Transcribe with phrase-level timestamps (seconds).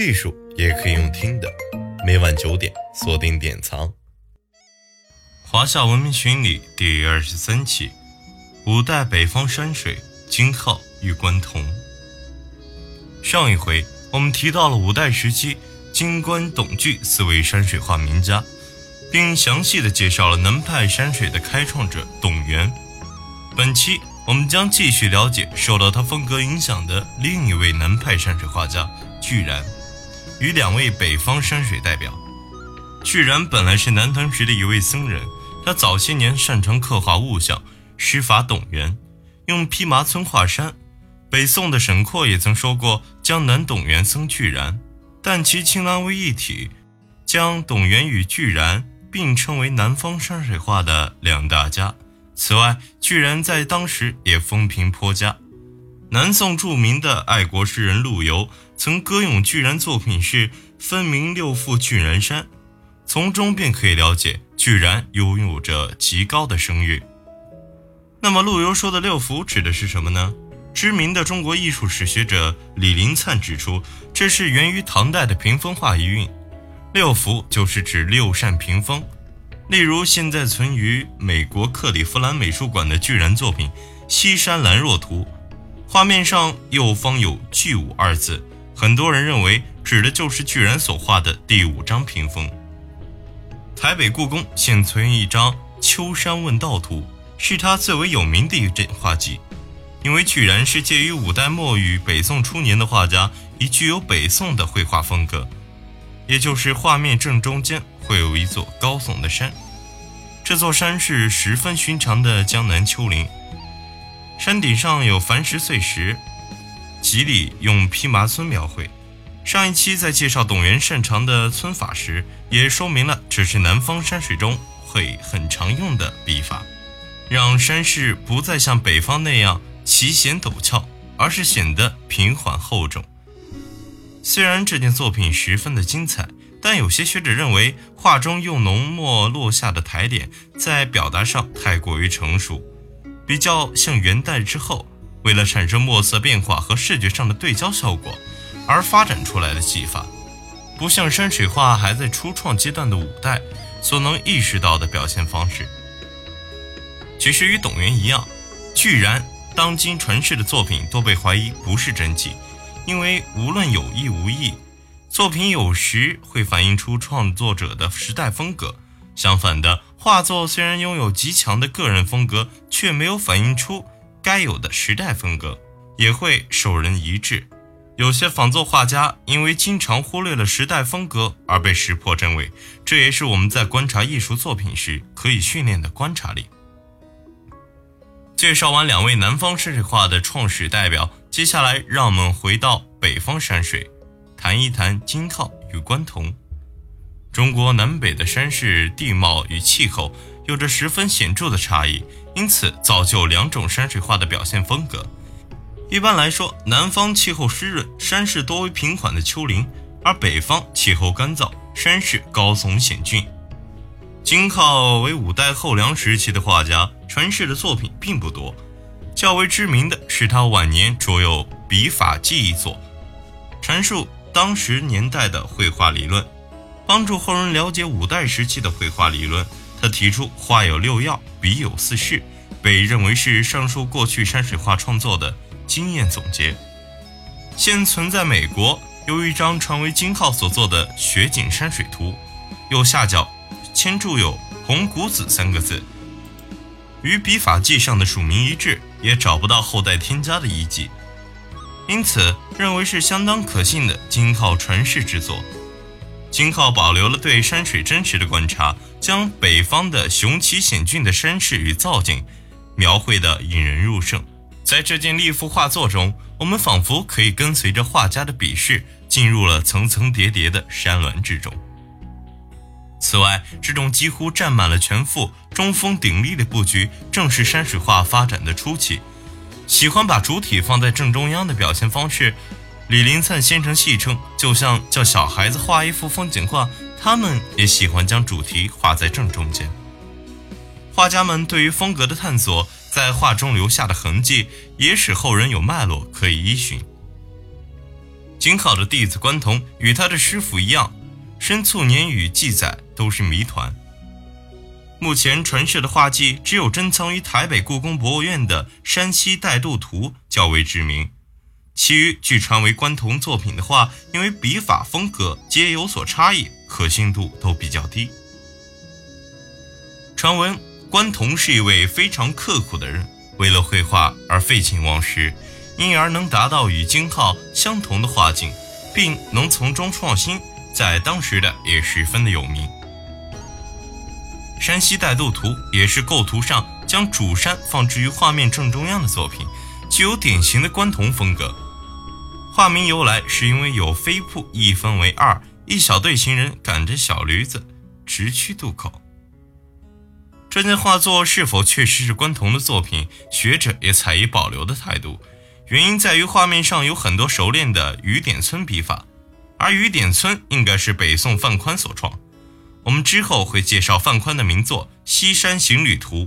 [0.00, 1.52] 艺术也可以用听的。
[2.06, 3.92] 每晚九点，锁定典藏。
[5.42, 7.90] 华夏文明巡礼第二十三期：
[8.64, 11.62] 五代北方山水金浩与关同。
[13.22, 15.58] 上一回我们提到了五代时期
[15.92, 18.42] 金关董巨四位山水画名家，
[19.12, 22.72] 并详细的介绍了南派山水的开创者董源。
[23.54, 28.90] 本期我们将继续了解受到他风格影响的另一位南派山水画家
[29.20, 29.62] 巨然。
[30.40, 32.12] 与两位北方山水代表，
[33.04, 35.22] 巨然本来是南唐时的一位僧人，
[35.64, 37.62] 他早些年擅长刻画物象，
[37.98, 38.96] 师法董源，
[39.46, 40.74] 用披麻皴画山。
[41.30, 44.80] 北宋的沈括也曾说过江南董源僧巨然，
[45.22, 46.70] 但其清南为一体，
[47.24, 48.82] 将董源与巨然
[49.12, 51.94] 并称为南方山水画的两大家。
[52.34, 55.36] 此外，巨然在当时也风评颇佳。
[56.10, 58.48] 南宋著名的爱国诗人陆游
[58.80, 60.48] 曾歌咏巨然作品是
[60.80, 62.46] “分明六幅巨然山”，
[63.04, 67.02] 从中便可以了解巨然拥有着极高的声誉。
[68.22, 70.32] 那么，陆游说的六幅指的是什么呢？
[70.72, 73.82] 知名的中国艺术史学者李林灿指出，
[74.14, 76.26] 这是源于唐代的屏风画一韵，
[76.94, 79.04] 六幅就是指六扇屏风。
[79.68, 83.68] 例如，现在存于美国克利夫兰美术馆的巨然作品
[84.08, 85.16] 《西山兰若图》。
[85.86, 88.42] 画面上右方有“巨武”二字，
[88.80, 92.50] 很多人认为指的就是巨人所画的第五张屏风。
[93.76, 97.00] 台北故宫现存一张《秋山问道图》，
[97.36, 99.38] 是他最为有名的一阵画集。
[100.02, 105.46] 因为巨然是介于五代末与北宋初年的画家，已具有北宋的绘画风格，
[106.26, 109.52] 也就是画面正中间会有一座高耸的山，
[110.42, 113.28] 这座山是十分寻常的江南丘陵。
[114.38, 116.16] 山顶上有矾石碎石，
[117.00, 118.88] 吉利用披麻皴描绘。
[119.44, 126.62] 上一期在介绍董源擅长的皴法时，也说明了这是南方山水中会很常用的笔法，
[127.28, 130.86] 让山势不再像北方那样奇险陡峭，
[131.16, 133.02] 而是显得平缓厚重。
[134.22, 136.28] 虽然这件作品十分的精彩，
[136.60, 142.62] 但有些学者认为画中用浓墨落下的抬点在表达上太过于成熟。
[143.26, 144.86] 比较像元代之后，
[145.22, 148.12] 为了产生墨色变化和视觉上的对焦效果
[148.66, 150.06] 而发展出来的技法，
[150.78, 153.40] 不像山水画还在初创阶段的五代
[153.82, 155.68] 所能意识到的表现方式。
[157.18, 158.26] 其实与董源一样，
[158.74, 162.32] 居然当今传世的作品都被怀疑不是真迹，
[162.86, 164.54] 因为无论有意无意，
[165.10, 168.74] 作品有时会反映出创作者的时代风格。
[169.14, 173.84] 相反的，画作虽然拥有极强的个人风格，却没有反映出
[174.22, 175.58] 该有的时代风格，
[175.96, 177.46] 也会受人一致。
[177.96, 182.50] 有些仿作画家因为经常忽略了时代风格而被识破真伪，
[182.84, 186.46] 这也是我们在观察艺术作品时可以训练的观察力。
[188.36, 193.90] 介绍完两位南方山水画的创始代表，接下来让我们回到北方山水，
[194.34, 196.34] 谈一谈金浩与关同。
[197.30, 200.16] 中国南北的山势地貌与气候
[200.46, 202.02] 有着十分显著的差异，
[202.34, 205.04] 因此造就两种山水画的表现风格。
[205.88, 209.64] 一般来说，南方气候湿润，山势多为平缓的丘陵；
[210.04, 213.26] 而北方气候干燥，山势高耸险峻。
[214.22, 218.54] 金浩为五代后梁时期的画家，传世的作品并不多，
[219.14, 222.78] 较为知名的是他晚年着有《笔法记》一作，
[223.60, 226.24] 阐述当时年代的绘画理论。
[226.86, 229.46] 帮助后人了解五代时期的绘画理论，
[229.80, 232.22] 他提出“画有六要，笔有四式”，
[232.60, 235.34] 被认为是上述过去山水画创作的
[235.66, 236.54] 经验总结。
[237.56, 242.10] 现存在美国有一张传为金浩所作的《雪景山水图》，
[242.70, 243.28] 右下角
[243.72, 245.82] 签注有“红谷子”三个字，
[247.02, 250.90] 与笔法记上的署名一致，也找不到后代添加的遗迹，
[251.88, 255.42] 因此认为是相当可信的金浩传世之作。
[256.30, 262.24] 金浩保留了对山水真实的观察，将北方的雄奇险峻的山势与造景
[262.76, 264.24] 描绘得引人入胜。
[264.62, 271.52] 在这件立幅画作中，我们仿佛可以跟随着画家的笔势，进入了层层叠叠的山峦之中。
[273.00, 279.00] 此外，这种几乎占满了全幅、中锋鼎立的布局，正是山水画发展的初期。
[279.66, 282.34] 喜欢把主体放在正中央的表现方式。
[282.90, 286.68] 李林灿先生戏称，就像叫小孩子画一幅风景画，
[287.00, 289.70] 他们也喜欢将主题画在正中间。
[290.92, 296.84] 画家们对于风格的探索，在画中留下的痕迹，也使后人有脉络可以依循。
[298.40, 300.92] 金浩的弟子关同与他的师傅一样，
[301.38, 303.72] 生卒年与记载都是谜团。
[304.98, 311.08] 目前传世的画迹只有珍藏于台北故宫博物院的《山西带渡图》较为知名，
[311.74, 318.10] 其余据传为关同作品的画，因为笔法风格皆有所差异，可信度都比较低。
[320.16, 320.58] 传闻
[320.90, 323.08] 关同是一位非常刻苦的人，
[323.38, 325.32] 为了绘画而废寝忘食。
[325.78, 328.52] 因而能达到与金浩相同的画境，
[328.94, 330.38] 并能从中创新，
[330.74, 332.68] 在当时的也十分的有名。
[334.60, 339.46] 《山西带杜图》也是构图上将主山放置于画面正中央的作品，
[339.90, 341.54] 具有典型的关同风格。
[342.54, 347.66] 画名由来是因为有飞瀑一分为二，一小队行人赶着小驴子
[348.06, 349.02] 直趋渡口。
[350.48, 355.20] 这件画作是否确实是关同的作品，学者也采以保留的态度。
[355.68, 359.04] 原因在于画面上有很多熟练的雨点村笔法，
[359.58, 362.18] 而雨点村应该是北宋范宽所创。
[362.84, 366.24] 我们之后会介绍范宽的名作《西山行旅图》。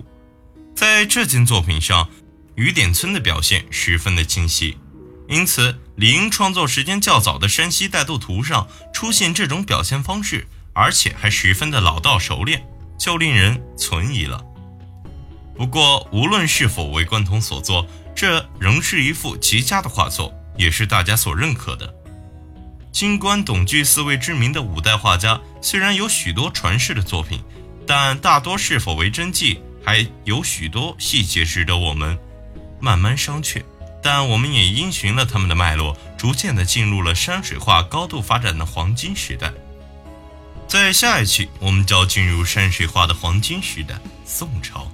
[0.74, 2.09] 在这件作品上，
[2.56, 4.78] 雨点村的表现十分的清晰，
[5.28, 12.66] 因此李英创作时间较早的《山西带渡图》上出现这种表现方式，而且还十分的老道熟练，
[13.00, 14.44] 就令人存疑了。
[15.56, 21.94] 不过，无论是否为关同所作，这仍是一幅极佳的画作，也是大家所认可的。
[22.92, 27.40] 金观、董巨四位知名的五代画家，虽然有许多传世的作品，
[27.88, 32.18] 但大多是否为真迹，还有许多细节值得我们
[32.83, 33.63] 慢慢商榷。
[34.01, 39.50] 但我们也因循了他们的脉络，逐渐的进入了山水画高度发展的黄金时代。
[40.68, 43.95] 在下一期，我们就要进入山水画的黄金时代——
[44.27, 44.91] 宋朝。